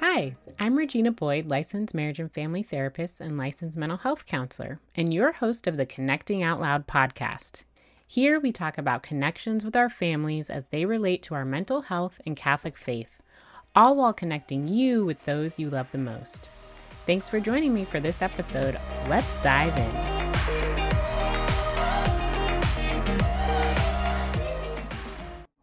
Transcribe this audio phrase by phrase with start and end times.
[0.00, 5.12] Hi, I'm Regina Boyd, licensed marriage and family therapist and licensed mental health counselor, and
[5.12, 7.64] your host of the Connecting Out Loud podcast.
[8.06, 12.18] Here we talk about connections with our families as they relate to our mental health
[12.24, 13.22] and Catholic faith,
[13.76, 16.48] all while connecting you with those you love the most.
[17.04, 18.80] Thanks for joining me for this episode.
[19.06, 20.19] Let's dive in.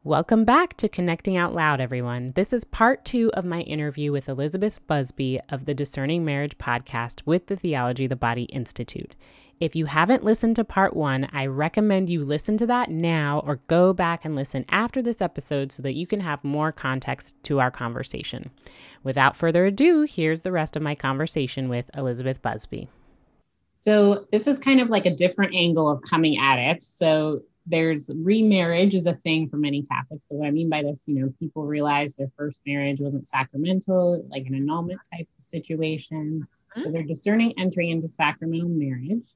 [0.08, 2.30] Welcome back to Connecting Out Loud, everyone.
[2.34, 7.24] This is part two of my interview with Elizabeth Busby of the Discerning Marriage podcast
[7.26, 9.18] with the Theology the Body Institute.
[9.60, 13.58] If you haven't listened to part one, I recommend you listen to that now or
[13.68, 17.60] go back and listen after this episode so that you can have more context to
[17.60, 18.50] our conversation.
[19.04, 22.88] Without further ado, here's the rest of my conversation with Elizabeth Busby.
[23.76, 26.82] So, this is kind of like a different angle of coming at it.
[26.82, 30.28] So, there's remarriage is a thing for many Catholics.
[30.30, 34.26] So what I mean by this, you know, people realize their first marriage wasn't sacramental,
[34.30, 36.48] like an annulment type of situation.
[36.76, 39.36] So they're discerning entering into sacramental marriage.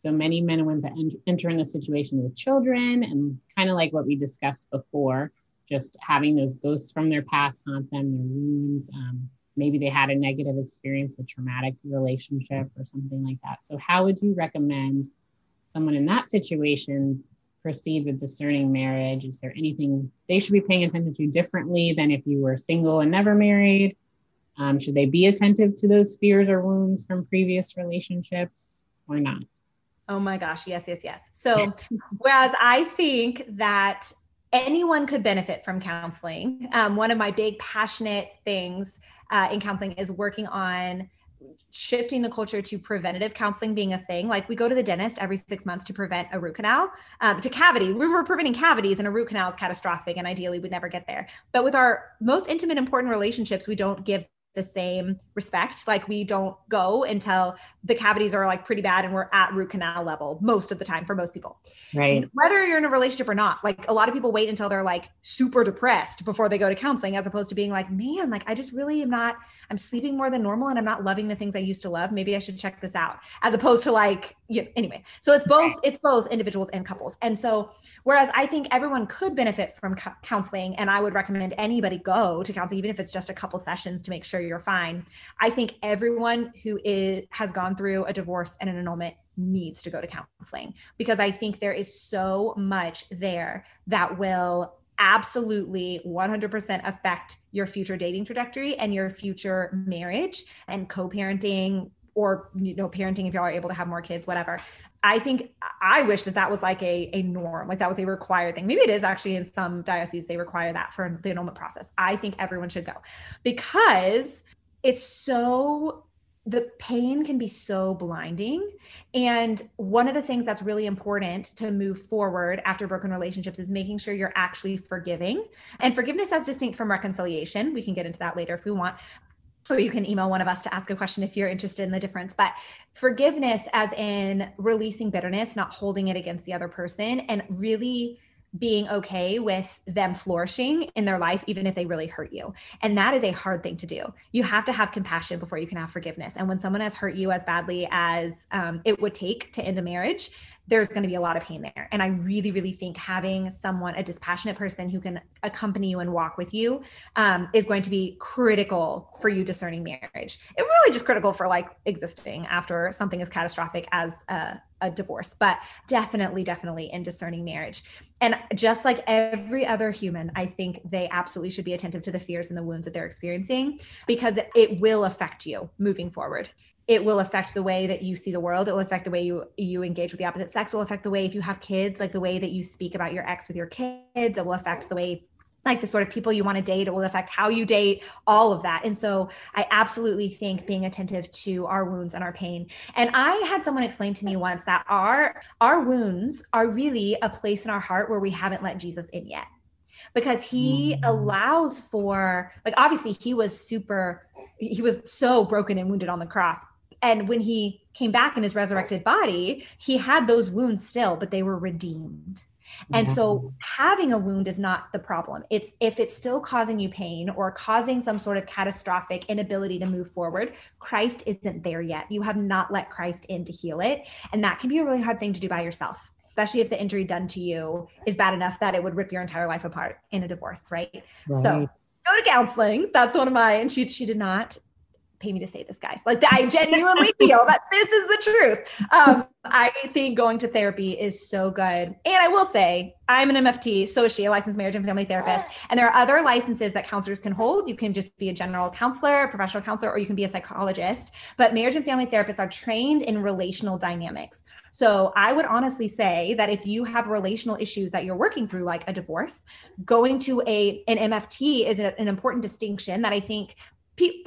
[0.00, 3.92] So many men and women enter in the situation with children, and kind of like
[3.92, 5.32] what we discussed before,
[5.68, 8.88] just having those ghosts from their past haunt them, their wounds.
[8.94, 13.64] Um, maybe they had a negative experience, a traumatic relationship, or something like that.
[13.64, 15.08] So how would you recommend
[15.68, 17.24] someone in that situation
[17.62, 19.24] proceed with discerning marriage?
[19.24, 23.00] Is there anything they should be paying attention to differently than if you were single
[23.00, 23.96] and never married?
[24.58, 29.44] Um, should they be attentive to those fears or wounds from previous relationships or not?
[30.08, 31.28] Oh my gosh, yes, yes, yes.
[31.32, 31.74] So,
[32.16, 34.10] whereas I think that
[34.52, 38.98] anyone could benefit from counseling, um, one of my big passionate things
[39.30, 41.08] uh, in counseling is working on
[41.70, 44.28] shifting the culture to preventative counseling being a thing.
[44.28, 47.40] Like we go to the dentist every six months to prevent a root canal, um,
[47.40, 47.92] to cavity.
[47.92, 51.06] We were preventing cavities, and a root canal is catastrophic, and ideally we'd never get
[51.06, 51.28] there.
[51.52, 55.86] But with our most intimate, important relationships, we don't give the same respect.
[55.86, 59.70] Like we don't go until the cavities are like pretty bad and we're at root
[59.70, 61.60] canal level most of the time for most people.
[61.94, 62.28] Right.
[62.32, 64.82] Whether you're in a relationship or not, like a lot of people wait until they're
[64.82, 68.42] like super depressed before they go to counseling, as opposed to being like, man, like
[68.48, 69.36] I just really am not,
[69.70, 72.10] I'm sleeping more than normal and I'm not loving the things I used to love.
[72.10, 73.18] Maybe I should check this out.
[73.42, 75.04] As opposed to like, you know, anyway.
[75.20, 77.18] So it's both, it's both individuals and couples.
[77.22, 77.70] And so,
[78.04, 82.52] whereas I think everyone could benefit from counseling, and I would recommend anybody go to
[82.52, 85.04] counseling, even if it's just a couple sessions to make sure you're fine.
[85.40, 89.90] I think everyone who is has gone through a divorce and an annulment needs to
[89.90, 96.80] go to counseling because I think there is so much there that will absolutely 100%
[96.84, 103.28] affect your future dating trajectory and your future marriage and co-parenting or you know parenting
[103.28, 104.60] if y'all are able to have more kids whatever
[105.04, 108.04] i think i wish that that was like a, a norm like that was a
[108.04, 111.56] required thing maybe it is actually in some dioceses they require that for the annulment
[111.56, 112.94] process i think everyone should go
[113.44, 114.42] because
[114.82, 116.04] it's so
[116.46, 118.70] the pain can be so blinding.
[119.12, 123.70] And one of the things that's really important to move forward after broken relationships is
[123.70, 125.44] making sure you're actually forgiving.
[125.80, 127.74] And forgiveness as distinct from reconciliation.
[127.74, 128.96] We can get into that later if we want.
[129.70, 131.90] Or you can email one of us to ask a question if you're interested in
[131.90, 132.34] the difference.
[132.34, 132.54] But
[132.94, 138.18] forgiveness, as in releasing bitterness, not holding it against the other person, and really
[138.58, 142.54] being okay with them flourishing in their life, even if they really hurt you.
[142.80, 144.12] And that is a hard thing to do.
[144.32, 146.36] You have to have compassion before you can have forgiveness.
[146.36, 149.78] And when someone has hurt you as badly as um, it would take to end
[149.78, 150.30] a marriage,
[150.68, 151.88] there's going to be a lot of pain there.
[151.90, 156.12] And I really, really think having someone, a dispassionate person who can accompany you and
[156.12, 156.82] walk with you,
[157.16, 160.38] um, is going to be critical for you discerning marriage.
[160.56, 165.34] It really just critical for like existing after something as catastrophic as a, a divorce,
[165.38, 167.82] but definitely, definitely in discerning marriage.
[168.20, 172.20] And just like every other human, I think they absolutely should be attentive to the
[172.20, 176.50] fears and the wounds that they're experiencing because it will affect you moving forward
[176.88, 178.66] it will affect the way that you see the world.
[178.66, 180.72] It will affect the way you you engage with the opposite sex.
[180.72, 182.94] It will affect the way if you have kids like the way that you speak
[182.94, 184.02] about your ex with your kids.
[184.16, 185.24] It will affect the way
[185.66, 186.88] like the sort of people you want to date.
[186.88, 188.86] It will affect how you date all of that.
[188.86, 192.66] And so i absolutely think being attentive to our wounds and our pain.
[192.96, 197.28] And i had someone explain to me once that our our wounds are really a
[197.28, 199.46] place in our heart where we haven't let jesus in yet.
[200.14, 201.08] Because he mm.
[201.08, 204.26] allows for like obviously he was super
[204.58, 206.64] he was so broken and wounded on the cross
[207.02, 211.30] and when he came back in his resurrected body, he had those wounds still, but
[211.30, 212.44] they were redeemed.
[212.92, 213.48] And so mm-hmm.
[213.60, 215.44] having a wound is not the problem.
[215.50, 219.86] It's if it's still causing you pain or causing some sort of catastrophic inability to
[219.86, 222.10] move forward, Christ isn't there yet.
[222.10, 224.06] You have not let Christ in to heal it.
[224.32, 226.80] And that can be a really hard thing to do by yourself, especially if the
[226.80, 229.98] injury done to you is bad enough that it would rip your entire life apart
[230.10, 230.90] in a divorce, right?
[230.92, 231.42] right.
[231.42, 231.68] So
[232.06, 232.90] go to counseling.
[232.92, 234.58] That's one of my, and she she did not
[235.18, 236.00] pay me to say this, guys.
[236.06, 238.86] Like I genuinely feel that this is the truth.
[238.92, 241.64] Um, I think going to therapy is so good.
[241.64, 245.04] And I will say, I'm an MFT, so is she, a licensed marriage and family
[245.04, 245.48] therapist.
[245.70, 247.68] And there are other licenses that counselors can hold.
[247.68, 250.28] You can just be a general counselor, a professional counselor, or you can be a
[250.28, 251.14] psychologist.
[251.38, 254.44] But marriage and family therapists are trained in relational dynamics.
[254.72, 258.64] So I would honestly say that if you have relational issues that you're working through,
[258.64, 259.40] like a divorce,
[259.84, 263.56] going to a an MFT is an important distinction that I think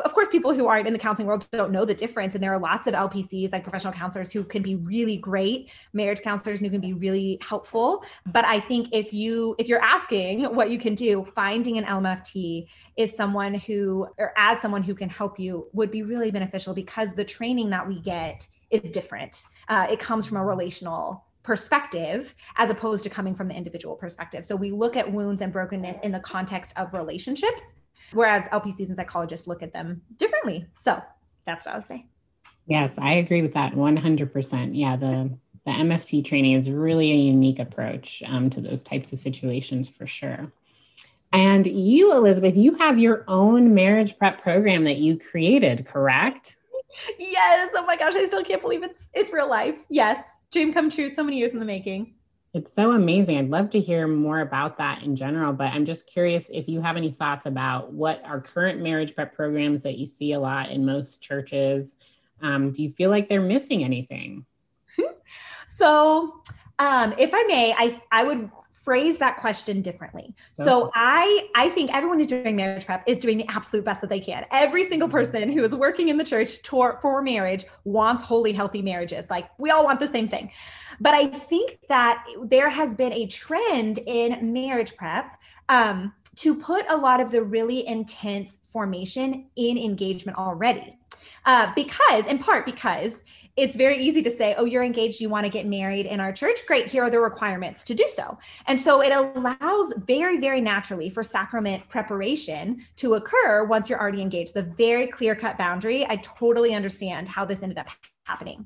[0.03, 2.35] of course, people who aren't in the counseling world don't know the difference.
[2.35, 6.21] And there are lots of LPCs, like professional counselors, who can be really great marriage
[6.21, 8.03] counselors who can be really helpful.
[8.25, 12.67] But I think if you if you're asking what you can do, finding an LMFT
[12.97, 17.13] is someone who, or as someone who can help you, would be really beneficial because
[17.13, 19.43] the training that we get is different.
[19.67, 24.45] Uh, it comes from a relational perspective as opposed to coming from the individual perspective.
[24.45, 27.63] So we look at wounds and brokenness in the context of relationships
[28.13, 30.67] whereas LPCs and psychologists look at them differently.
[30.73, 31.01] So
[31.45, 32.05] that's what I would say.
[32.67, 34.71] Yes, I agree with that 100%.
[34.73, 35.31] Yeah, the
[35.65, 40.07] the MFT training is really a unique approach um, to those types of situations for
[40.07, 40.51] sure.
[41.33, 46.57] And you, Elizabeth, you have your own marriage prep program that you created, correct?
[47.19, 47.69] Yes.
[47.75, 49.85] Oh my gosh, I still can't believe it's it's real life.
[49.89, 50.31] Yes.
[50.51, 52.15] Dream come true so many years in the making.
[52.53, 53.37] It's so amazing.
[53.37, 56.81] I'd love to hear more about that in general, but I'm just curious if you
[56.81, 60.69] have any thoughts about what are current marriage prep programs that you see a lot
[60.69, 61.95] in most churches.
[62.41, 64.45] Um, do you feel like they're missing anything?
[65.67, 66.41] so,
[66.77, 68.49] um, if I may, I I would
[68.83, 70.33] phrase that question differently.
[70.59, 70.69] Okay.
[70.69, 74.09] So I I think everyone who's doing marriage prep is doing the absolute best that
[74.09, 74.45] they can.
[74.51, 75.17] Every single mm-hmm.
[75.17, 79.29] person who is working in the church for, for marriage wants holy healthy marriages.
[79.29, 80.51] Like we all want the same thing.
[80.99, 85.37] But I think that there has been a trend in marriage prep
[85.69, 90.97] um, to put a lot of the really intense formation in engagement already.
[91.45, 93.23] Uh, because, in part, because
[93.57, 96.31] it's very easy to say, oh, you're engaged, you want to get married in our
[96.31, 96.65] church.
[96.67, 98.37] Great, here are the requirements to do so.
[98.67, 104.21] And so it allows very, very naturally for sacrament preparation to occur once you're already
[104.21, 104.53] engaged.
[104.53, 106.05] The very clear cut boundary.
[106.07, 107.89] I totally understand how this ended up
[108.23, 108.65] happening.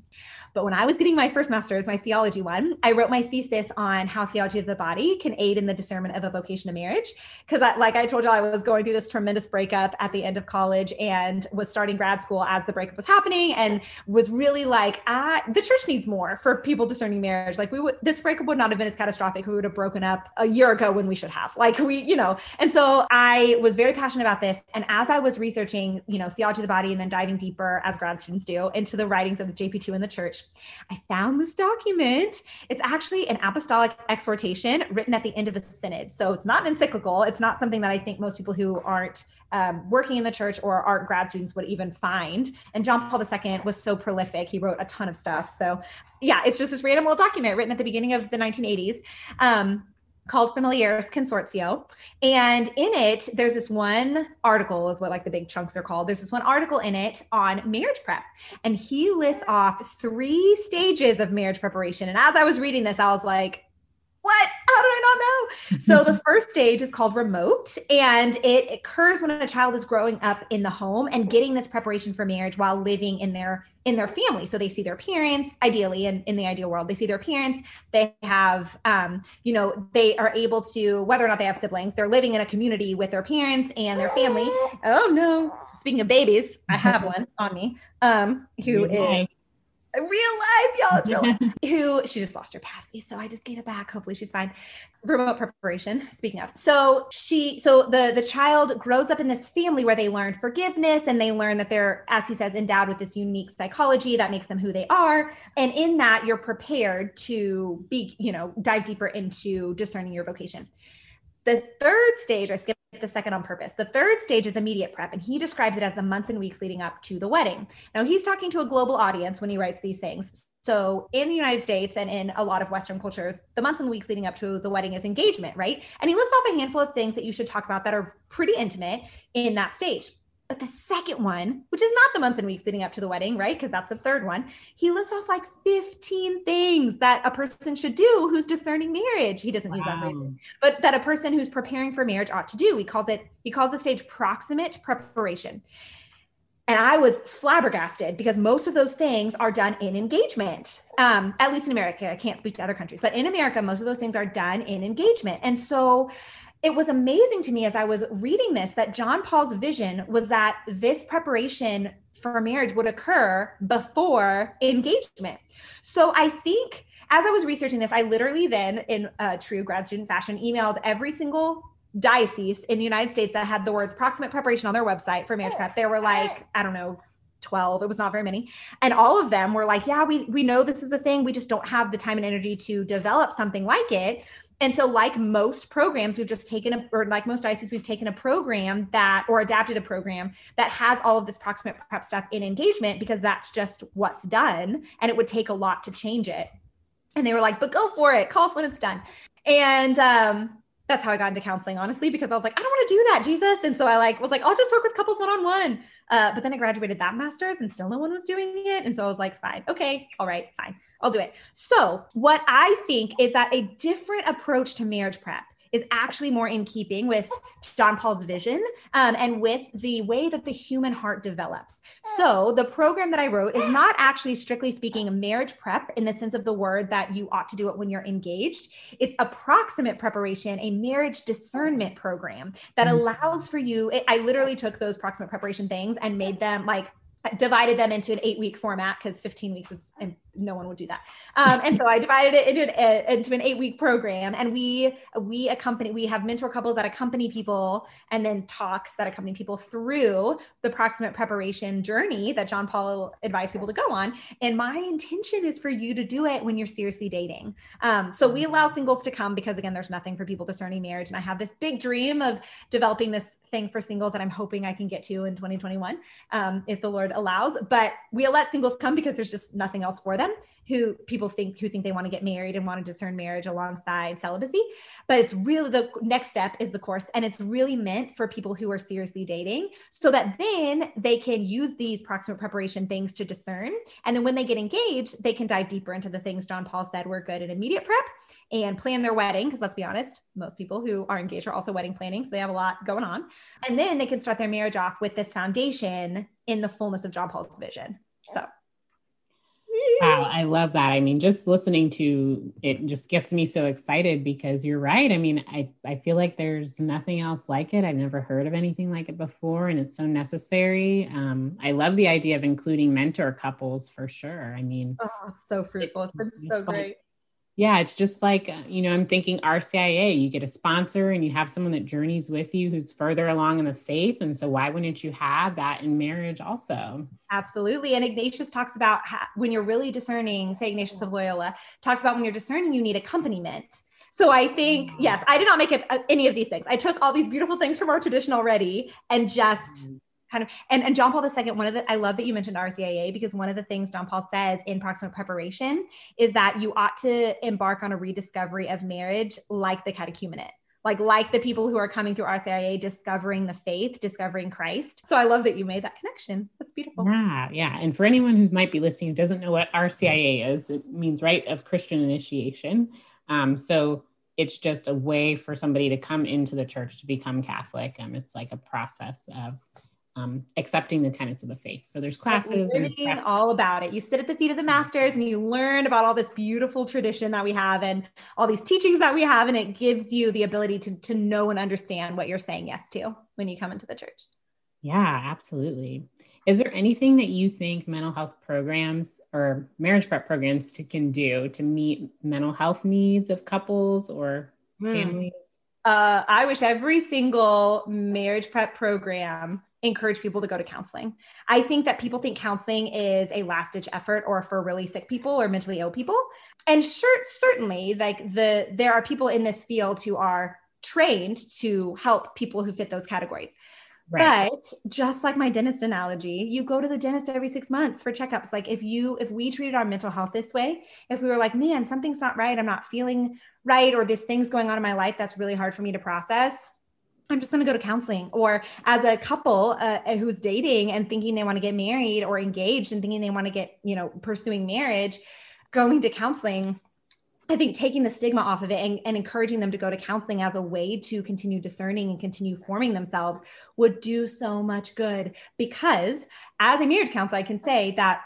[0.56, 3.70] But when I was getting my first master's, my theology one, I wrote my thesis
[3.76, 6.72] on how theology of the body can aid in the discernment of a vocation to
[6.72, 7.12] marriage.
[7.46, 10.38] Because, like I told you, I was going through this tremendous breakup at the end
[10.38, 14.64] of college and was starting grad school as the breakup was happening, and was really
[14.64, 17.58] like, ah, the church needs more for people discerning marriage.
[17.58, 19.46] Like we would, this breakup would not have been as catastrophic.
[19.46, 21.54] We would have broken up a year ago when we should have.
[21.58, 22.38] Like we, you know.
[22.60, 24.62] And so I was very passionate about this.
[24.72, 27.82] And as I was researching, you know, theology of the body, and then diving deeper
[27.84, 30.44] as grad students do into the writings of JP2 in the church,
[30.90, 32.42] I found this document.
[32.68, 36.12] It's actually an apostolic exhortation written at the end of a synod.
[36.12, 37.22] So it's not an encyclical.
[37.22, 40.60] It's not something that I think most people who aren't um, working in the church
[40.62, 42.52] or aren't grad students would even find.
[42.74, 44.48] And John Paul II was so prolific.
[44.48, 45.48] He wrote a ton of stuff.
[45.48, 45.80] So
[46.20, 48.96] yeah, it's just this random little document written at the beginning of the 1980s.
[49.40, 49.84] Um,
[50.26, 51.88] called Familiaris Consortio.
[52.22, 56.08] And in it, there's this one article, is what like the big chunks are called.
[56.08, 58.22] There's this one article in it on marriage prep.
[58.64, 62.08] And he lists off three stages of marriage preparation.
[62.08, 63.65] And as I was reading this, I was like,
[64.26, 64.48] what?
[64.68, 65.78] How did I not know?
[65.78, 70.18] So the first stage is called remote, and it occurs when a child is growing
[70.20, 73.94] up in the home and getting this preparation for marriage while living in their in
[73.94, 74.46] their family.
[74.46, 77.60] So they see their parents, ideally, in, in the ideal world, they see their parents.
[77.92, 81.94] They have, um, you know, they are able to, whether or not they have siblings,
[81.94, 84.48] they're living in a community with their parents and their family.
[84.84, 85.56] Oh no!
[85.76, 89.28] Speaking of babies, I have one on me, um, who is
[90.00, 90.98] real life, y'all.
[90.98, 91.54] It's real life.
[91.64, 93.90] Who she just lost her pasty, so I just gave it back.
[93.90, 94.52] Hopefully, she's fine.
[95.04, 96.08] Remote preparation.
[96.10, 100.08] Speaking of, so she, so the the child grows up in this family where they
[100.08, 104.16] learn forgiveness and they learn that they're, as he says, endowed with this unique psychology
[104.16, 105.32] that makes them who they are.
[105.56, 110.68] And in that, you're prepared to be, you know, dive deeper into discerning your vocation.
[111.46, 113.72] The third stage, I skipped the second on purpose.
[113.72, 116.60] The third stage is immediate prep, and he describes it as the months and weeks
[116.60, 117.68] leading up to the wedding.
[117.94, 120.44] Now, he's talking to a global audience when he writes these things.
[120.62, 123.88] So, in the United States and in a lot of Western cultures, the months and
[123.88, 125.84] weeks leading up to the wedding is engagement, right?
[126.00, 128.16] And he lists off a handful of things that you should talk about that are
[128.28, 129.02] pretty intimate
[129.34, 130.10] in that stage.
[130.48, 133.08] But the second one, which is not the months and weeks leading up to the
[133.08, 133.56] wedding, right?
[133.56, 137.94] Because that's the third one, he lists off like 15 things that a person should
[137.94, 139.42] do who's discerning marriage.
[139.42, 139.76] He doesn't wow.
[139.76, 140.16] use that phrase,
[140.62, 142.76] but that a person who's preparing for marriage ought to do.
[142.76, 145.62] He calls it, he calls the stage proximate preparation.
[146.68, 151.52] And I was flabbergasted because most of those things are done in engagement, um, at
[151.52, 152.10] least in America.
[152.10, 154.62] I can't speak to other countries, but in America, most of those things are done
[154.62, 155.38] in engagement.
[155.44, 156.10] And so
[156.66, 160.26] it was amazing to me as I was reading this that John Paul's vision was
[160.30, 165.38] that this preparation for marriage would occur before engagement.
[165.82, 169.86] So I think as I was researching this, I literally then, in uh, true grad
[169.86, 171.62] student fashion, emailed every single
[172.00, 175.36] diocese in the United States that had the words proximate preparation on their website for
[175.36, 175.76] marriage prep.
[175.76, 177.00] There were like, I don't know,
[177.42, 178.48] 12 it was not very many
[178.82, 181.32] and all of them were like yeah we we know this is a thing we
[181.32, 184.24] just don't have the time and energy to develop something like it
[184.60, 188.08] and so, like most programs, we've just taken a, or like most dioceses, we've taken
[188.08, 192.24] a program that, or adapted a program that has all of this proximate prep stuff
[192.32, 194.82] in engagement because that's just what's done.
[195.00, 196.48] And it would take a lot to change it.
[197.16, 198.30] And they were like, but go for it.
[198.30, 199.02] Call us when it's done.
[199.44, 202.70] And um, that's how I got into counseling, honestly, because I was like, I don't
[202.70, 203.64] want to do that, Jesus.
[203.64, 205.80] And so I like was like, I'll just work with couples one on one.
[206.10, 208.84] But then I graduated that master's and still no one was doing it.
[208.84, 210.76] And so I was like, fine, okay, all right, fine.
[211.02, 211.34] I'll do it.
[211.52, 215.44] So, what I think is that a different approach to marriage prep
[215.76, 217.30] is actually more in keeping with
[217.76, 218.64] John Paul's vision
[218.94, 221.82] um, and with the way that the human heart develops.
[222.16, 226.04] So, the program that I wrote is not actually strictly speaking a marriage prep in
[226.04, 228.72] the sense of the word that you ought to do it when you're engaged.
[228.98, 232.96] It's a proximate preparation, a marriage discernment program that mm-hmm.
[232.96, 233.90] allows for you.
[233.90, 236.90] It, I literally took those proximate preparation things and made them like
[237.38, 239.92] divided them into an eight week format because 15 weeks is
[240.36, 241.02] no one would do that.
[241.36, 244.96] Um, and so i divided it into an, into an eight week program and we
[245.20, 249.56] we accompany we have mentor couples that accompany people and then talks that accompany people
[249.56, 254.14] through the proximate preparation journey that john paul advised people to go on.
[254.40, 257.54] And my intention is for you to do it when you're seriously dating.
[257.82, 261.08] Um, so we allow singles to come because again there's nothing for people discerning marriage.
[261.08, 262.40] And i have this big dream of
[262.70, 265.98] developing this thing for singles that I'm hoping I can get to in 2021,
[266.32, 267.56] um, if the Lord allows.
[267.68, 270.25] But we'll let singles come because there's just nothing else for them
[270.68, 273.46] who people think who think they want to get married and want to discern marriage
[273.46, 274.60] alongside celibacy.
[275.06, 278.54] But it's really the next step is the course, and it's really meant for people
[278.54, 283.24] who are seriously dating, so that then they can use these proximate preparation things to
[283.24, 283.72] discern,
[284.04, 286.84] and then when they get engaged, they can dive deeper into the things John Paul
[286.84, 288.04] said were good in immediate prep
[288.50, 289.46] and plan their wedding.
[289.46, 292.40] Because let's be honest, most people who are engaged are also wedding planning, so they
[292.40, 293.26] have a lot going on,
[293.68, 297.12] and then they can start their marriage off with this foundation in the fullness of
[297.12, 297.98] John Paul's vision.
[298.28, 298.44] So
[300.00, 300.90] Wow, I love that.
[300.90, 305.10] I mean, just listening to it just gets me so excited because you're right.
[305.10, 307.84] I mean, I, I feel like there's nothing else like it.
[307.84, 311.08] I've never heard of anything like it before, and it's so necessary.
[311.12, 314.54] Um, I love the idea of including mentor couples for sure.
[314.54, 316.02] I mean, oh, so fruitful.
[316.02, 316.96] it's, it's been so great
[317.56, 321.24] yeah, it's just like, uh, you know, I'm thinking RCIA, you get a sponsor and
[321.24, 324.20] you have someone that journeys with you who's further along in the faith.
[324.20, 327.08] And so, why wouldn't you have that in marriage also?
[327.30, 327.94] Absolutely.
[327.94, 332.14] And Ignatius talks about how, when you're really discerning, say Ignatius of Loyola talks about
[332.14, 333.82] when you're discerning, you need accompaniment.
[334.10, 334.96] So I think, mm.
[334.98, 336.66] yes, I did not make it, uh, any of these things.
[336.68, 340.50] I took all these beautiful things from our tradition already and just mm kind of
[340.70, 343.34] and, and John Paul II, one of the I love that you mentioned RCIA because
[343.34, 345.86] one of the things John Paul says in proximate preparation
[346.18, 350.50] is that you ought to embark on a rediscovery of marriage like the catechumenate.
[350.84, 355.04] Like, like the people who are coming through RCIA, discovering the faith, discovering Christ.
[355.04, 356.48] So I love that you made that connection.
[356.60, 357.04] That's beautiful.
[357.04, 357.76] Yeah, yeah.
[357.80, 361.44] And for anyone who might be listening doesn't know what RCIA is, it means Rite
[361.48, 362.90] of Christian Initiation.
[363.28, 364.04] Um, so
[364.36, 367.96] it's just a way for somebody to come into the church to become Catholic.
[367.98, 369.60] Um, it's like a process of
[370.16, 371.84] um, accepting the tenets of the faith.
[371.86, 373.92] So there's classes and all about it.
[373.92, 376.86] You sit at the feet of the masters and you learn about all this beautiful
[376.86, 380.32] tradition that we have and all these teachings that we have, and it gives you
[380.32, 383.72] the ability to to know and understand what you're saying yes to when you come
[383.72, 384.22] into the church.
[384.80, 386.08] Yeah, absolutely.
[386.46, 391.48] Is there anything that you think mental health programs or marriage prep programs can do
[391.48, 394.92] to meet mental health needs of couples or mm.
[394.92, 395.58] families?
[395.84, 401.14] Uh, I wish every single marriage prep program encourage people to go to counseling.
[401.48, 405.08] I think that people think counseling is a last ditch effort or for really sick
[405.08, 406.20] people or mentally ill people.
[406.66, 411.94] And sure, certainly like the there are people in this field who are trained to
[411.96, 413.54] help people who fit those categories.
[414.08, 414.48] Right.
[414.52, 418.12] But just like my dentist analogy, you go to the dentist every six months for
[418.12, 418.52] checkups.
[418.52, 421.56] Like if you, if we treated our mental health this way, if we were like,
[421.56, 424.92] man, something's not right, I'm not feeling right, or this thing's going on in my
[424.92, 426.70] life that's really hard for me to process,
[427.28, 428.30] I'm just going to go to counseling.
[428.32, 432.38] Or as a couple uh, who's dating and thinking they want to get married or
[432.38, 435.18] engaged and thinking they want to get, you know, pursuing marriage,
[435.72, 436.78] going to counseling.
[437.48, 439.96] I think taking the stigma off of it and, and encouraging them to go to
[439.96, 443.40] counseling as a way to continue discerning and continue forming themselves
[443.76, 445.36] would do so much good.
[445.56, 446.22] Because
[446.58, 448.22] as a marriage counselor, I can say that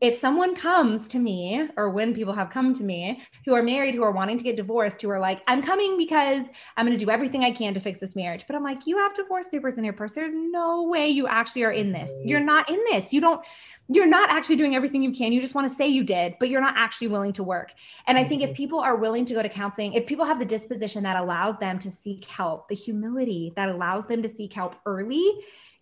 [0.00, 3.94] if someone comes to me or when people have come to me who are married
[3.94, 6.44] who are wanting to get divorced who are like i'm coming because
[6.76, 8.96] i'm going to do everything i can to fix this marriage but i'm like you
[8.98, 10.12] have divorce papers in your purse.
[10.12, 12.10] There's no way you actually are in this.
[12.24, 13.12] You're not in this.
[13.12, 13.44] You don't
[13.88, 15.32] you're not actually doing everything you can.
[15.32, 17.72] You just want to say you did but you're not actually willing to work.
[18.06, 18.56] And i think if mm-hmm.
[18.56, 21.78] people are willing to go to counseling if people have the disposition that allows them
[21.78, 25.24] to seek help the humility that allows them to seek help early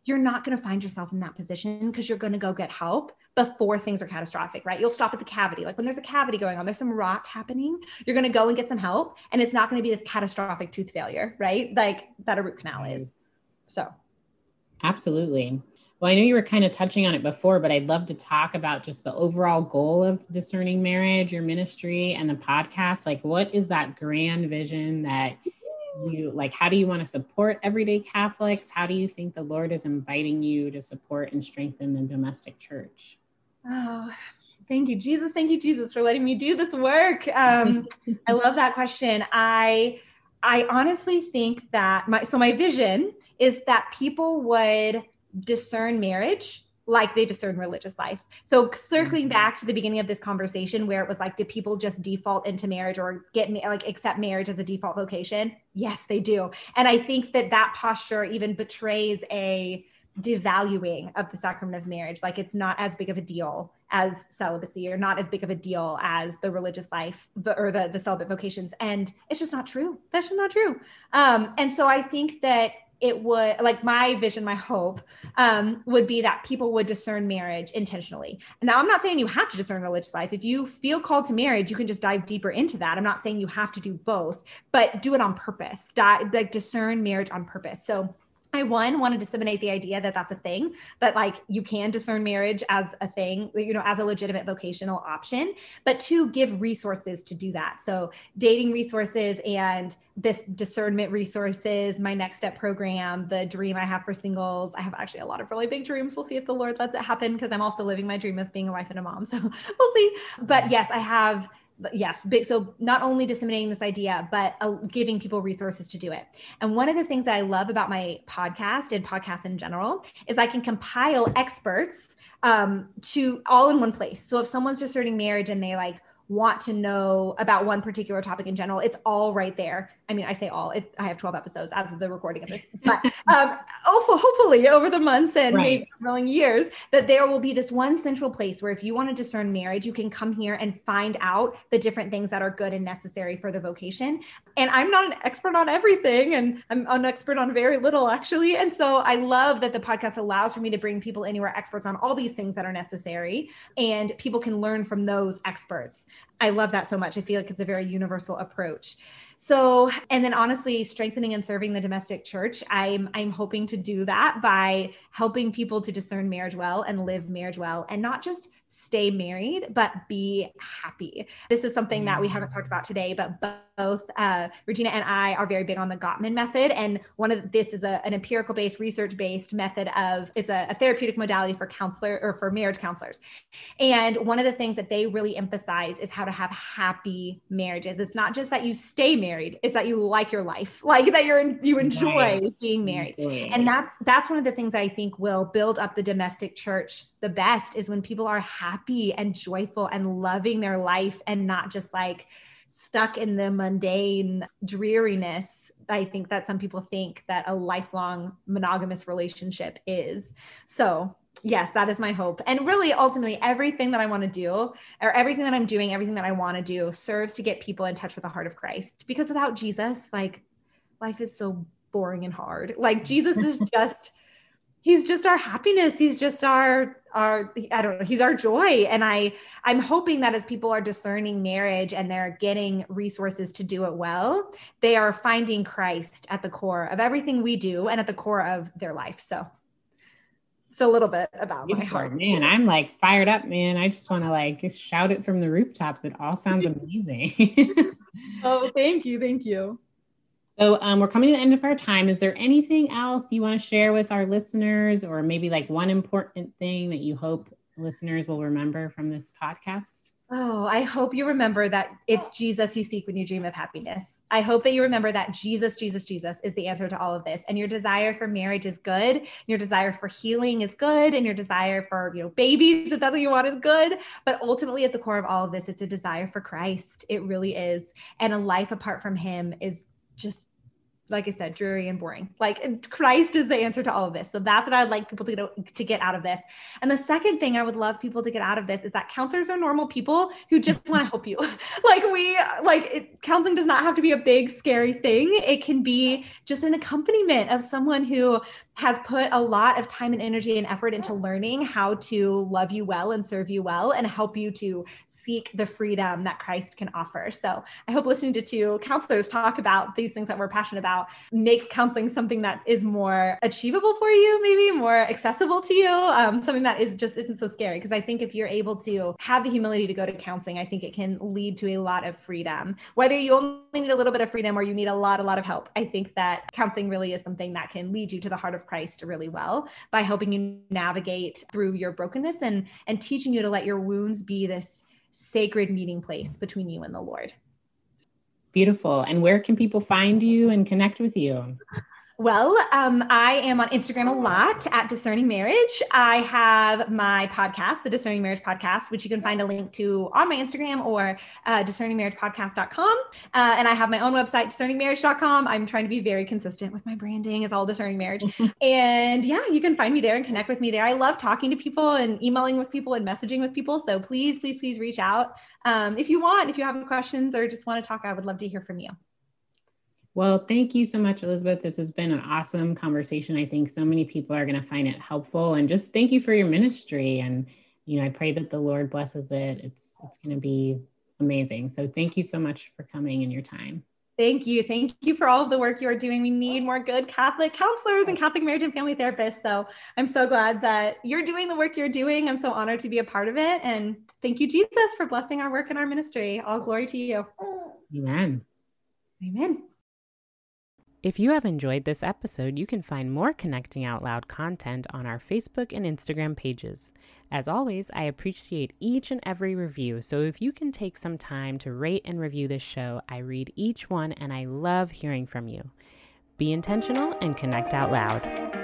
[0.05, 2.71] you're not going to find yourself in that position because you're going to go get
[2.71, 4.79] help before things are catastrophic, right?
[4.79, 5.65] You'll stop at the cavity.
[5.65, 8.49] Like when there's a cavity going on, there's some rot happening, you're going to go
[8.49, 9.19] and get some help.
[9.33, 11.73] And it's not going to be this catastrophic tooth failure, right?
[11.75, 13.15] Like that a root canal is.
[13.69, 13.89] So,
[14.83, 15.63] absolutely.
[16.01, 18.15] Well, I know you were kind of touching on it before, but I'd love to
[18.15, 23.07] talk about just the overall goal of discerning marriage, your ministry, and the podcast.
[23.07, 25.39] Like, what is that grand vision that
[26.07, 29.43] you like how do you want to support everyday catholics how do you think the
[29.43, 33.19] lord is inviting you to support and strengthen the domestic church
[33.69, 34.13] oh
[34.69, 37.87] thank you jesus thank you jesus for letting me do this work um,
[38.27, 40.01] i love that question i
[40.43, 45.03] i honestly think that my so my vision is that people would
[45.41, 48.19] discern marriage like they discern religious life.
[48.45, 49.31] So circling mm-hmm.
[49.31, 52.47] back to the beginning of this conversation where it was like, do people just default
[52.47, 55.55] into marriage or get like accept marriage as a default vocation?
[55.75, 56.51] Yes, they do.
[56.77, 59.87] And I think that that posture even betrays a
[60.21, 62.23] devaluing of the sacrament of marriage.
[62.23, 65.51] Like it's not as big of a deal as celibacy or not as big of
[65.51, 68.75] a deal as the religious life the, or the, the celibate vocations.
[68.81, 69.99] And it's just not true.
[70.11, 70.81] That's just not true.
[71.13, 75.03] Um, and so I think that it would like my vision my hope
[75.37, 79.49] um, would be that people would discern marriage intentionally now i'm not saying you have
[79.49, 82.51] to discern religious life if you feel called to marriage you can just dive deeper
[82.51, 85.91] into that i'm not saying you have to do both but do it on purpose
[85.95, 88.15] Di- like discern marriage on purpose so
[88.55, 91.91] I one want to disseminate the idea that that's a thing, that like you can
[91.91, 95.55] discern marriage as a thing, you know, as a legitimate vocational option,
[95.85, 97.81] but two, give resources to do that.
[97.81, 104.05] So dating resources and this discernment resources, my next step program, the dream I have
[104.05, 104.75] for singles.
[104.75, 106.15] I have actually a lot of really big dreams.
[106.15, 108.53] We'll see if the Lord lets it happen because I'm also living my dream of
[108.53, 109.25] being a wife and a mom.
[109.25, 109.39] So
[109.79, 110.17] we'll see.
[110.43, 111.49] But yes, I have
[111.93, 116.13] yes big so not only disseminating this idea but uh, giving people resources to do
[116.13, 116.27] it.
[116.61, 120.05] And one of the things that i love about my podcast and podcasts in general
[120.27, 124.21] is i can compile experts um, to all in one place.
[124.21, 128.47] So if someone's discerning marriage and they like want to know about one particular topic
[128.47, 130.73] in general it's all right there I mean, I say all.
[130.73, 134.91] It, I have 12 episodes as of the recording of this, but um, hopefully over
[134.91, 135.63] the months and right.
[135.63, 139.09] maybe growing years, that there will be this one central place where if you want
[139.09, 142.51] to discern marriage, you can come here and find out the different things that are
[142.51, 144.21] good and necessary for the vocation.
[144.59, 148.59] And I'm not an expert on everything, and I'm an expert on very little actually.
[148.59, 151.87] And so I love that the podcast allows for me to bring people anywhere experts
[151.87, 153.49] on all these things that are necessary,
[153.79, 156.05] and people can learn from those experts.
[156.43, 157.17] I love that so much.
[157.17, 158.97] I feel like it's a very universal approach.
[159.37, 164.05] So, and then honestly, strengthening and serving the domestic church, I'm I'm hoping to do
[164.07, 168.49] that by helping people to discern marriage well and live marriage well and not just
[168.73, 171.29] stay married, but be happy.
[171.51, 173.39] This is something that we haven't talked about today, but
[173.77, 176.71] both uh, Regina and I are very big on the Gottman method.
[176.73, 180.67] And one of this is a, an empirical based, research based method of it's a,
[180.71, 183.21] a, therapeutic modality for counselor or for marriage counselors.
[183.79, 187.99] And one of the things that they really emphasize is how to have happy marriages.
[187.99, 191.25] It's not just that you stay married, it's that you like your life, like that
[191.27, 193.17] you're you enjoy being married.
[193.19, 197.05] And that's that's one of the things I think will build up the domestic church
[197.23, 201.71] the best is when people are happy and joyful and loving their life and not
[201.71, 202.27] just like
[202.69, 209.09] stuck in the mundane dreariness I think that some people think that a lifelong monogamous
[209.09, 210.35] relationship is.
[210.67, 212.41] So, yes, that is my hope.
[212.47, 216.15] And really, ultimately, everything that I want to do, or everything that I'm doing, everything
[216.15, 218.57] that I want to do, serves to get people in touch with the heart of
[218.57, 219.05] Christ.
[219.07, 220.43] Because without Jesus, like,
[221.01, 222.75] life is so boring and hard.
[222.79, 224.13] Like, Jesus is just
[224.83, 225.99] he's just our happiness.
[225.99, 228.87] He's just our our i don't know he's our joy.
[228.89, 229.33] And i
[229.65, 233.93] i'm hoping that as people are discerning marriage and they're getting resources to do it
[233.93, 238.15] well they are finding christ at the core of everything we do and at the
[238.15, 239.21] core of their life.
[239.21, 239.47] So
[240.71, 242.15] it's a little bit about my heart.
[242.15, 243.77] Man i'm like fired up man.
[243.77, 246.05] I just want to like just shout it from the rooftops.
[246.05, 247.93] It all sounds amazing.
[248.45, 249.19] Oh thank you.
[249.19, 249.79] Thank you
[250.59, 252.09] so um, we're coming to the end of our time.
[252.09, 255.91] Is there anything else you want to share with our listeners, or maybe like one
[255.91, 260.11] important thing that you hope listeners will remember from this podcast?
[260.35, 264.23] Oh, I hope you remember that it's Jesus you seek when you dream of happiness.
[264.31, 267.23] I hope that you remember that Jesus, Jesus, Jesus is the answer to all of
[267.25, 267.45] this.
[267.49, 269.27] And your desire for marriage is good.
[269.47, 271.13] Your desire for healing is good.
[271.13, 273.99] And your desire for, you know, babies, if that's what you want, is good.
[274.25, 277.05] But ultimately, at the core of all of this, it's a desire for Christ.
[277.11, 277.93] It really is.
[278.19, 279.85] And a life apart from him is
[280.17, 280.47] just
[281.13, 282.29] like I said, dreary and boring.
[282.41, 284.31] Like Christ is the answer to all of this.
[284.31, 286.41] So that's what I'd like people to get, to get out of this.
[286.81, 289.09] And the second thing I would love people to get out of this is that
[289.09, 291.37] counselors are normal people who just want to help you.
[291.85, 295.29] like we, like it, counseling does not have to be a big, scary thing.
[295.45, 298.41] It can be just an accompaniment of someone who
[298.75, 302.73] has put a lot of time and energy and effort into learning how to love
[302.73, 306.79] you well and serve you well and help you to seek the freedom that Christ
[306.79, 307.31] can offer.
[307.31, 311.02] So I hope listening to two counselors talk about these things that we're passionate about
[311.31, 316.43] makes counseling something that is more achievable for you, maybe more accessible to you, um,
[316.43, 317.79] something that is just isn't so scary.
[317.79, 320.65] Because I think if you're able to have the humility to go to counseling, I
[320.65, 322.77] think it can lead to a lot of freedom.
[322.95, 325.23] Whether you only need a little bit of freedom or you need a lot, a
[325.23, 328.29] lot of help, I think that counseling really is something that can lead you to
[328.29, 333.01] the heart of Christ really well by helping you navigate through your brokenness and and
[333.01, 337.01] teaching you to let your wounds be this sacred meeting place between you and the
[337.01, 337.33] Lord.
[338.53, 339.03] Beautiful.
[339.03, 341.59] And where can people find you and connect with you?
[342.19, 345.83] Well, um, I am on Instagram a lot at Discerning Marriage.
[345.93, 350.11] I have my podcast, the Discerning Marriage Podcast, which you can find a link to
[350.13, 352.99] on my Instagram or uh, discerningmarriagepodcast.com.
[353.35, 355.49] Uh, and I have my own website, discerningmarriage.com.
[355.49, 357.43] I'm trying to be very consistent with my branding.
[357.43, 358.23] It's all Discerning Marriage.
[358.63, 360.85] and yeah, you can find me there and connect with me there.
[360.85, 363.81] I love talking to people and emailing with people and messaging with people.
[363.81, 365.33] So please, please, please reach out
[365.65, 366.51] um, if you want.
[366.51, 368.79] If you have questions or just want to talk, I would love to hear from
[368.79, 368.91] you.
[370.15, 371.63] Well, thank you so much, Elizabeth.
[371.63, 373.37] This has been an awesome conversation.
[373.37, 375.55] I think so many people are going to find it helpful.
[375.55, 377.21] And just thank you for your ministry.
[377.21, 377.47] And,
[377.87, 379.61] you know, I pray that the Lord blesses it.
[379.63, 380.81] It's it's going to be
[381.19, 381.71] amazing.
[381.71, 383.85] So thank you so much for coming and your time.
[384.19, 384.63] Thank you.
[384.63, 386.21] Thank you for all of the work you are doing.
[386.21, 389.41] We need more good Catholic counselors and Catholic marriage and family therapists.
[389.41, 392.29] So I'm so glad that you're doing the work you're doing.
[392.29, 393.61] I'm so honored to be a part of it.
[393.65, 396.41] And thank you, Jesus, for blessing our work and our ministry.
[396.41, 397.27] All glory to you.
[397.97, 398.43] Amen.
[399.27, 399.63] Amen.
[401.03, 405.05] If you have enjoyed this episode, you can find more Connecting Out Loud content on
[405.05, 406.93] our Facebook and Instagram pages.
[407.29, 411.59] As always, I appreciate each and every review, so if you can take some time
[411.59, 415.49] to rate and review this show, I read each one and I love hearing from
[415.49, 415.71] you.
[416.39, 418.62] Be intentional and connect out loud.